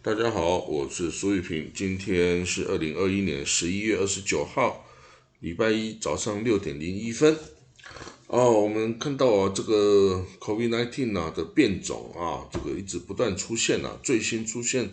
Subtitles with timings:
[0.00, 4.86] 大家好，我是苏玉平，今天是二零二一年十一月二十九号，
[5.40, 7.36] 礼拜一早上六点零一分。
[8.28, 14.88] 哦，我们看到啊，这个 COVID-19 啊的变种啊，这个一直不断出现啊，最新出现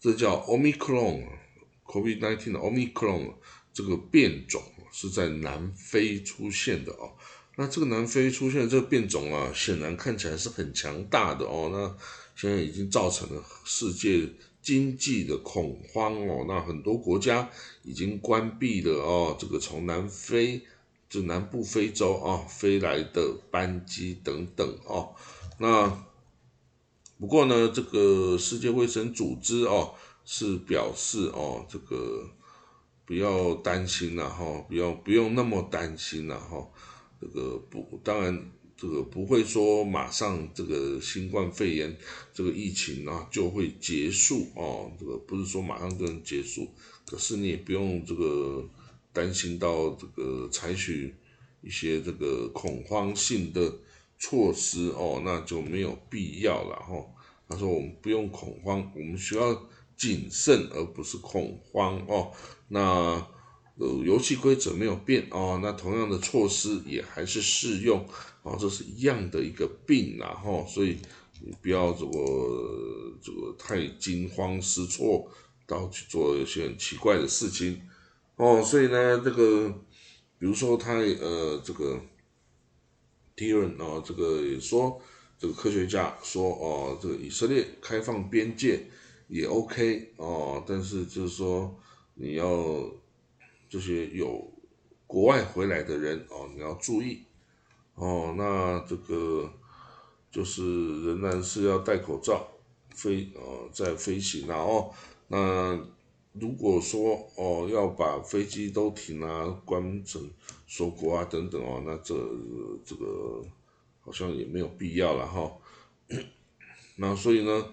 [0.00, 3.34] 这叫 Omicron，COVID-19 的 Omicron
[3.72, 7.12] 这个变种是在南非出现的哦。
[7.54, 11.70] 那这个南非出现这个变种啊，显然看起来是很强大的哦。
[11.72, 11.96] 那
[12.38, 14.28] 现在已经造成了世界
[14.62, 16.44] 经济的恐慌哦。
[16.46, 17.50] 那很多国家
[17.82, 20.62] 已经关闭了哦，这个从南非
[21.10, 25.16] 就南部非洲啊飞来的班机等等哦。
[25.58, 26.04] 那
[27.18, 32.30] 不过呢，这个世界卫生组织哦是表示哦，这个
[33.04, 36.64] 不要担心了哈，不要不用那么担心了哈。
[37.20, 41.96] 这个不，当然这个不会说马上这个新冠肺炎
[42.32, 46.68] 这个疫情啊就会结束哦，这个不是说马上就能结束，
[47.04, 48.64] 可是你也不用这个
[49.12, 51.12] 担心到这个采取
[51.60, 53.80] 一些这个恐慌性的
[54.16, 57.04] 措施哦，那就没有必要了哈。
[57.48, 62.30] 他说我们不用恐慌，我们需要谨慎而不是恐慌哦。
[62.68, 63.26] 那。
[63.80, 68.04] 呃，游戏规则没有变哦，那同样的措施也还是适用
[68.42, 70.98] 哦，这是一样的一个病然后，所以
[71.40, 75.30] 你不要这个这个太惊慌失措，
[75.64, 77.80] 到去做一些很奇怪的事情
[78.34, 79.68] 哦，所以呢，这个
[80.40, 82.00] 比如说他呃这个
[83.36, 85.00] t r n 哦，这个也说
[85.38, 88.84] 这个科学家说哦，这个以色列开放边界
[89.28, 91.78] 也 OK 哦，但是就是说
[92.14, 92.82] 你要。
[93.68, 94.50] 这些有
[95.06, 97.22] 国外回来的人哦，你要注意
[97.94, 98.34] 哦。
[98.36, 99.52] 那这个
[100.30, 102.48] 就是仍然是要戴口罩
[102.94, 104.94] 飞哦，在飞行然后
[105.28, 105.78] 那
[106.32, 110.22] 如果说哦要把飞机都停啊、关成
[110.66, 112.14] 锁国啊等等哦，那这
[112.84, 113.44] 这个
[114.00, 115.52] 好像也没有必要了哈。
[116.96, 117.66] 那所以呢，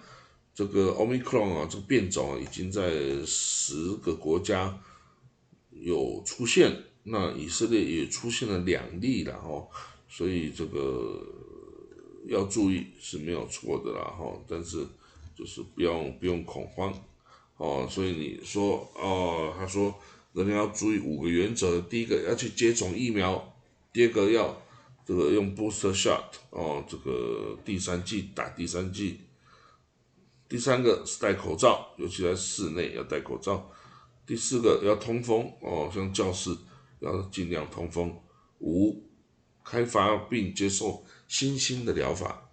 [0.53, 2.91] 这个 Omicron 啊，这个变种啊已经在
[3.25, 4.77] 十个国家。
[5.81, 9.67] 有出现，那以色列也出现了两例了哈，
[10.07, 11.21] 所以这个
[12.27, 14.85] 要注意是没有错的啦哈，但是
[15.37, 16.93] 就是不用不用恐慌
[17.57, 19.93] 哦，所以你说哦，他说
[20.33, 23.55] 人家要注意五个原则，第一个要去接种疫苗，
[23.93, 24.59] 第二个要
[25.05, 29.19] 这个用 booster shot 哦，这个第三剂打第三剂，
[30.49, 33.71] 第三个是戴口罩，尤其在室内要戴口罩。
[34.25, 36.49] 第四个要通风哦，像教室
[36.99, 38.19] 要尽量通风。
[38.59, 39.03] 五，
[39.63, 42.49] 开发并接受新兴的疗法。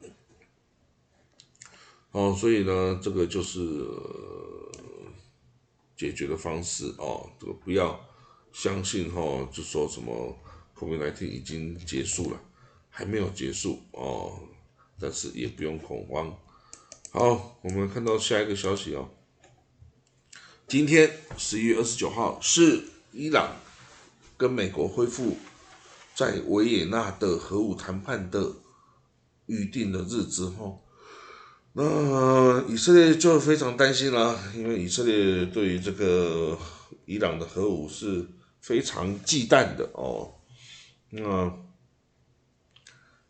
[2.10, 3.59] 哦，所以呢，这个就是
[5.97, 7.31] 解决的方式哦。
[7.41, 7.99] 这个不要
[8.53, 10.37] 相信哈，就说什么
[10.77, 12.41] COVID-19 已经结束了，
[12.91, 14.39] 还没有结束哦。
[15.00, 16.37] 但是也不用恐慌。
[17.12, 19.09] 好，我们看到下一个消息哦。
[20.72, 23.56] 今天十一月二十九号是伊朗
[24.38, 25.37] 跟美国恢复
[26.15, 28.55] 在维也纳的核武谈判的
[29.44, 30.78] 预定的日子哈，
[31.75, 36.59] 那以色列就非常担心了，因为以色列对于这个
[37.04, 38.27] 伊朗的核武是
[38.62, 40.33] 非常忌惮的哦，
[41.10, 41.53] 那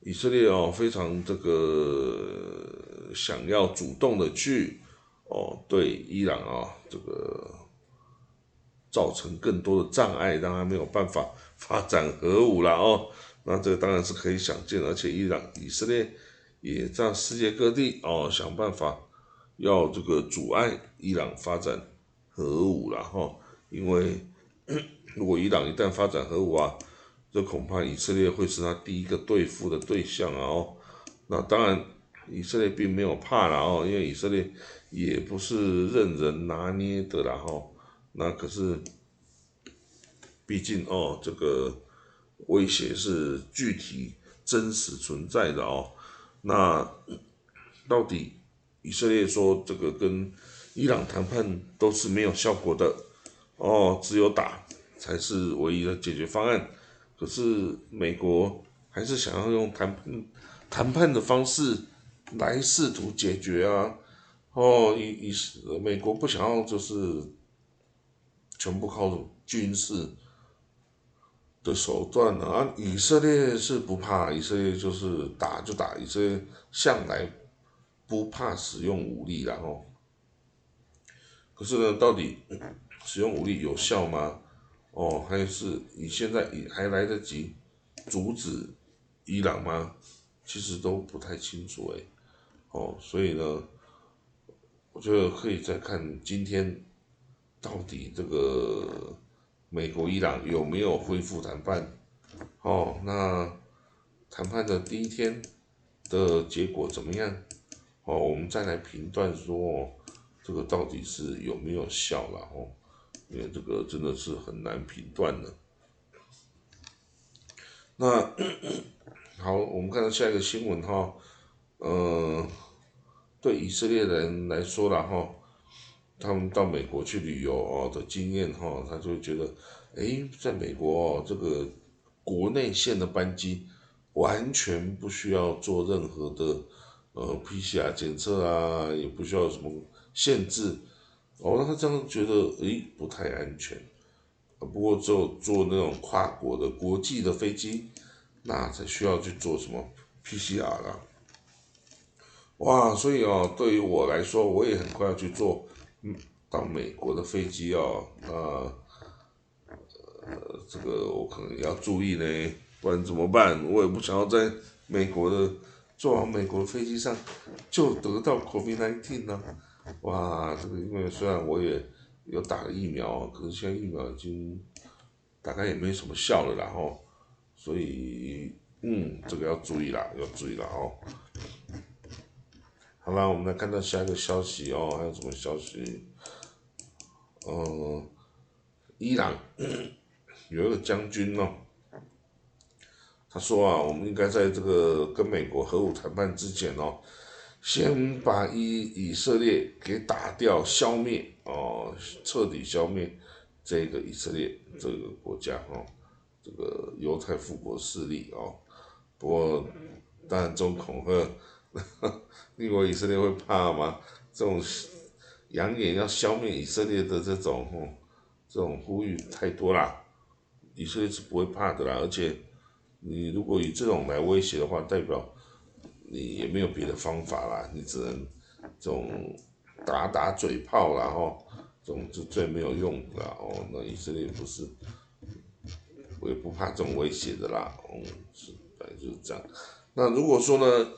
[0.02, 4.78] 以色列哦非常这个想要主动的去。
[5.34, 7.50] 哦，对伊朗啊，这个
[8.90, 13.08] 造成更多的障碍，让他没有办法发展核武了哦。
[13.44, 16.12] 那这个当然是可以想见，而且伊朗、以色列
[16.60, 18.94] 也在世界各地哦想办法
[19.56, 21.80] 要这个阻碍伊朗发展
[22.28, 23.34] 核武了哈。
[23.70, 24.26] 因为
[25.16, 26.76] 如果伊朗一旦发展核武啊，
[27.32, 30.76] 这恐怕以色列会是他第一个对付的对象啊哦。
[31.28, 31.82] 那当然。
[32.28, 34.50] 以色列并没有怕了哦，因为以色列
[34.90, 37.62] 也不是任人拿捏的啦哈。
[38.12, 38.78] 那可是，
[40.46, 41.74] 毕竟哦，这个
[42.48, 44.14] 威胁是具体
[44.44, 45.92] 真实存在的哦。
[46.42, 46.88] 那
[47.88, 48.34] 到底
[48.82, 50.32] 以色列说这个跟
[50.74, 52.94] 伊朗谈判都是没有效果的
[53.56, 54.64] 哦，只有打
[54.98, 56.70] 才是唯一的解决方案。
[57.18, 60.24] 可是美国还是想要用谈判
[60.70, 61.78] 谈判的方式。
[62.38, 63.98] 来试图解决啊，
[64.52, 66.94] 哦，以以美国不想要就是
[68.58, 70.08] 全部靠军事
[71.62, 77.30] 的手段啊，以色列是不怕，以色列就是打就打，以色列向来
[78.06, 79.90] 不怕使用武力然后，
[81.54, 82.38] 可是呢，到底
[83.06, 84.40] 使用武力有效吗？
[84.92, 87.56] 哦，还是你现在也还来得及
[88.08, 88.68] 阻止
[89.24, 89.94] 伊朗吗？
[90.44, 92.02] 其实都不太清楚哎。
[92.72, 93.62] 哦，所以呢，
[94.92, 96.84] 我觉得可以再看今天
[97.60, 99.16] 到底这个
[99.68, 101.98] 美国伊朗有没有恢复谈判。
[102.62, 103.60] 哦，那
[104.30, 105.42] 谈判的第一天
[106.08, 107.42] 的结果怎么样？
[108.04, 109.88] 哦，我们再来评断说，
[110.42, 112.72] 这个到底是有没有效了哦，
[113.28, 115.54] 因为这个真的是很难评断的。
[117.96, 118.34] 那
[119.38, 121.14] 好，我们看到下一个新闻哈，
[121.84, 122.46] 呃，
[123.40, 125.28] 对以色列人来说了哈，
[126.20, 129.44] 他们到美国去旅游哦的经验哈，他就觉得，
[129.96, 131.68] 哎，在美国哦，这个
[132.22, 133.66] 国内线的班机
[134.12, 136.60] 完全不需要做任何的。
[137.14, 139.70] 呃，PCR 检测啊，也不需要什么
[140.14, 140.74] 限制，
[141.40, 143.76] 哦，那他这样觉得，诶，不太安全。
[144.58, 147.90] 不过只有坐那种跨国的国际的飞机，
[148.44, 149.86] 那才需要去做什么
[150.24, 150.98] PCR 啦。
[152.62, 155.64] 哇，所以哦，对于我来说，我也很快要去坐，
[156.50, 158.28] 到美国的飞机哦，那，
[160.26, 162.24] 呃，这个我可能要注意呢，
[162.80, 163.64] 不然怎么办？
[163.70, 164.50] 我也不想要在
[164.86, 165.52] 美国的。
[165.94, 167.16] 坐往美国的飞机上
[167.70, 169.40] 就得到 COVID-19 呢？
[170.00, 171.80] 哇，这个因为虽然我也
[172.24, 174.60] 有打了疫苗，可是现在疫苗已经
[175.40, 176.98] 大概也没什么效了然后，
[177.54, 180.90] 所以嗯，这个要注意啦，要注意了哦。
[183.04, 186.06] 好了，我们来看到下一个消息哦，还有什么消息？
[187.48, 188.08] 嗯，
[188.98, 189.36] 伊朗
[190.48, 191.52] 有一个将军哦。
[193.28, 197.00] 他说啊，我们应该在这个跟美国核武谈判之前哦，
[197.60, 203.18] 先把以以色列给打掉、消灭哦，彻底消灭
[203.64, 205.84] 这个以色列这个国家哦，
[206.40, 208.54] 这个犹太复国势力哦。
[209.18, 209.66] 不过，
[210.28, 211.28] 当然这种恐吓，
[212.56, 213.98] 你以为以色列会怕吗？
[214.32, 214.62] 这种
[215.48, 217.88] 扬言要消灭以色列的这种哦，
[218.48, 220.02] 这种呼吁太多啦，
[220.74, 222.36] 以色列是不会怕的啦，而且。
[223.04, 225.28] 你如果以这种来威胁的话，代表
[226.04, 228.24] 你也没有别的方法啦，你只能
[228.78, 229.36] 这种
[229.84, 231.44] 打打嘴炮啦，吼，
[231.82, 233.66] 这种是最没有用的哦。
[233.72, 234.70] 那以色列不是，
[236.20, 239.42] 我也不怕这种威胁的啦，嗯，是，反正就是这样。
[239.94, 240.90] 那如果说呢，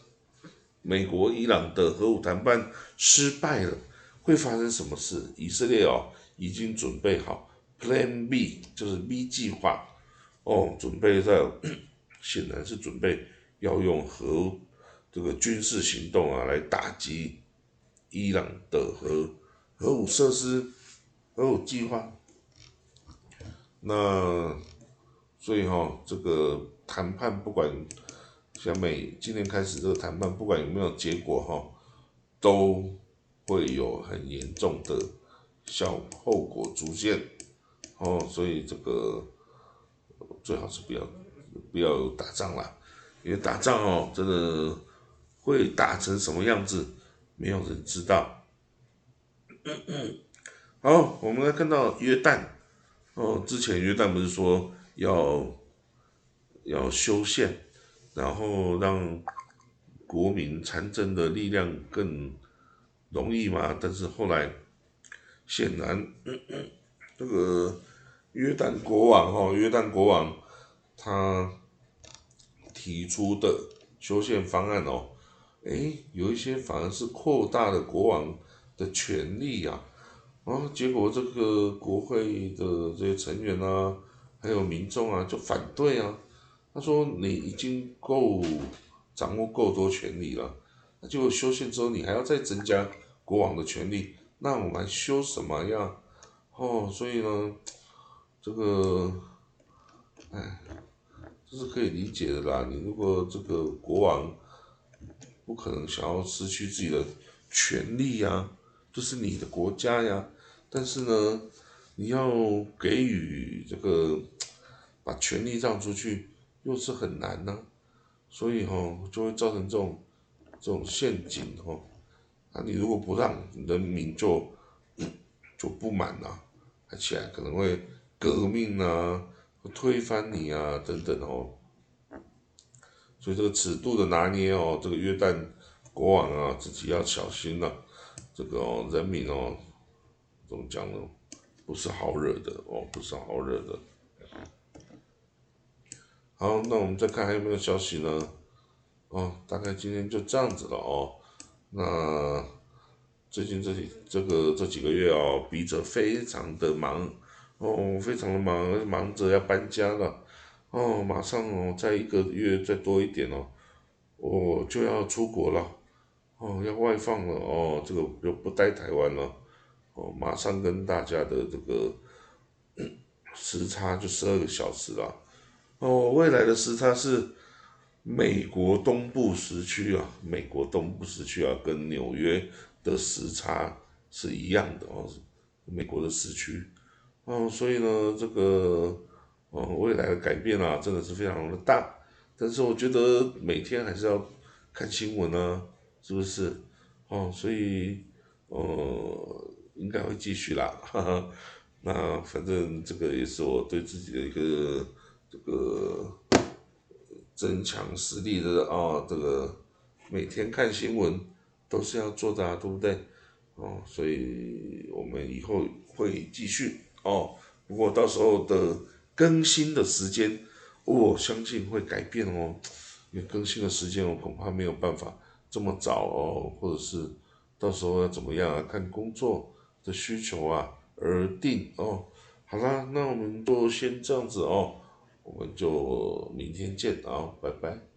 [0.84, 3.76] 美国、伊朗的核武谈判失败了，
[4.22, 5.20] 会发生什么事？
[5.36, 7.50] 以色列哦，已经准备好
[7.81, 9.84] Plan B，就是 B 计划，
[10.44, 11.42] 哦，准备在。
[12.25, 13.22] 显然是准备
[13.58, 14.50] 要用核
[15.12, 17.38] 这个军事行动啊来打击
[18.08, 19.28] 伊朗的核
[19.76, 20.64] 核武设施、
[21.34, 22.10] 核武计划。
[23.81, 24.58] 那
[25.38, 27.70] 所以哈，这个谈判不管
[28.65, 31.63] 小美今天开始这个谈判，不管有没有结果哈，
[32.41, 32.83] 都
[33.47, 34.99] 会有很严重的
[35.67, 37.21] 效后果出现
[37.99, 38.27] 哦。
[38.27, 39.23] 所以这个
[40.43, 41.06] 最好是不要。
[41.71, 42.79] 不要打仗了，
[43.23, 44.75] 因为打仗哦，真的
[45.41, 46.87] 会打成什么样子，
[47.37, 48.44] 没有人知道。
[50.81, 52.44] 好，我们来看到约旦
[53.13, 55.47] 哦，之前约旦不是说要
[56.65, 57.65] 要修宪，
[58.15, 59.23] 然后让
[60.06, 62.33] 国民参政的力量更
[63.11, 63.77] 容易嘛？
[63.81, 64.51] 但是后来
[65.47, 66.15] 显然
[67.19, 67.81] 这个
[68.33, 70.35] 约旦国王哦，约旦国王。
[70.97, 71.51] 他
[72.73, 73.53] 提出的
[73.99, 75.09] 修宪方案哦，
[75.67, 78.39] 哎，有一些反而是扩大了国王
[78.77, 79.81] 的权利呀，
[80.44, 82.65] 啊，结果这个国会的
[82.97, 83.97] 这些成员啊，
[84.39, 86.17] 还有民众啊，就反对啊。
[86.74, 88.43] 他说你已经够
[89.14, 90.54] 掌握够多权利了，
[91.00, 92.86] 那就修宪之后你还要再增加
[93.24, 95.96] 国王的权利，那我们修什么呀？
[96.56, 97.56] 哦，所以呢，
[98.43, 99.12] 这个，
[100.32, 100.60] 哎。
[101.46, 102.66] 这是可以理解的啦。
[102.69, 104.36] 你如果这个国王
[105.46, 107.04] 不可能想要失去自己的
[107.48, 108.50] 权利呀，
[108.93, 110.28] 这是你的国家呀。
[110.69, 111.43] 但是呢，
[111.94, 112.28] 你要
[112.76, 114.20] 给予这个
[115.04, 116.28] 把权力让出去，
[116.65, 117.59] 又是很难呢。
[118.29, 118.75] 所以哈，
[119.11, 120.03] 就会造成这种
[120.61, 121.81] 这种陷阱哈。
[122.53, 123.35] 那你如果不让
[123.67, 124.47] 人民就
[125.56, 126.43] 就不满了，
[126.91, 127.81] 而且可能会
[128.19, 129.29] 革命啊。
[129.73, 131.49] 推翻你啊，等等哦，
[133.19, 135.35] 所以这个尺度的拿捏哦，这个约旦
[135.94, 137.73] 国王啊，自己要小心了。
[138.35, 139.56] 这个哦，人民哦，
[140.47, 140.99] 怎么讲呢？
[141.65, 143.79] 不是好惹的哦，不是好惹的。
[146.44, 148.29] 好，那我们再看还有没有消息呢？
[149.08, 151.15] 哦，大概今天就这样子了哦。
[151.70, 152.44] 那
[153.31, 157.10] 最近这几这个这几个月哦，笔者非常的忙
[157.56, 160.22] 哦，非常的忙，忙着要搬家了
[160.69, 163.46] 哦，马上哦，再一个月再多一点哦，
[164.19, 165.67] 我就要出国了
[166.36, 169.34] 哦，要外放了哦，这个就不待台湾了
[169.94, 171.91] 哦，马上跟大家的这个
[173.32, 175.22] 时差就十二个小时了
[175.84, 177.29] 哦，未来的时差是。
[178.06, 182.46] 美国东部时区啊，美国东部时区啊，跟纽约
[182.82, 183.74] 的时差
[184.10, 185.10] 是一样的哦，
[185.64, 186.62] 美国的时区
[187.24, 188.94] 哦，所以呢，这个
[189.48, 191.94] 哦，未来的改变啊，真的是非常的大。
[192.36, 194.22] 但是我觉得每天还是要
[194.70, 195.62] 看新闻啊，
[196.03, 196.55] 是不是？
[197.08, 198.05] 哦，所以
[198.48, 201.31] 呃，应该会继续啦，哈哈。
[201.81, 204.86] 那反正这个也是我对自己的一个
[205.44, 206.19] 这个。
[207.36, 209.60] 增强实力的啊，这个
[210.08, 211.19] 每天看新闻
[211.69, 212.96] 都是要做的啊，对不对？
[213.56, 217.34] 哦，所以我们以后会继续哦。
[217.67, 218.79] 不过到时候的
[219.17, 220.38] 更新的时间，
[220.84, 222.55] 我相信会改变哦。
[223.10, 225.12] 因为更新的时间我恐怕没有办法
[225.50, 227.10] 这么早哦，或者是
[227.58, 228.62] 到时候要怎么样啊？
[228.70, 232.05] 看工作的需求啊而定哦。
[232.44, 234.76] 好啦，那我们就先这样子哦。
[235.24, 237.94] 我们就明天见啊，拜拜。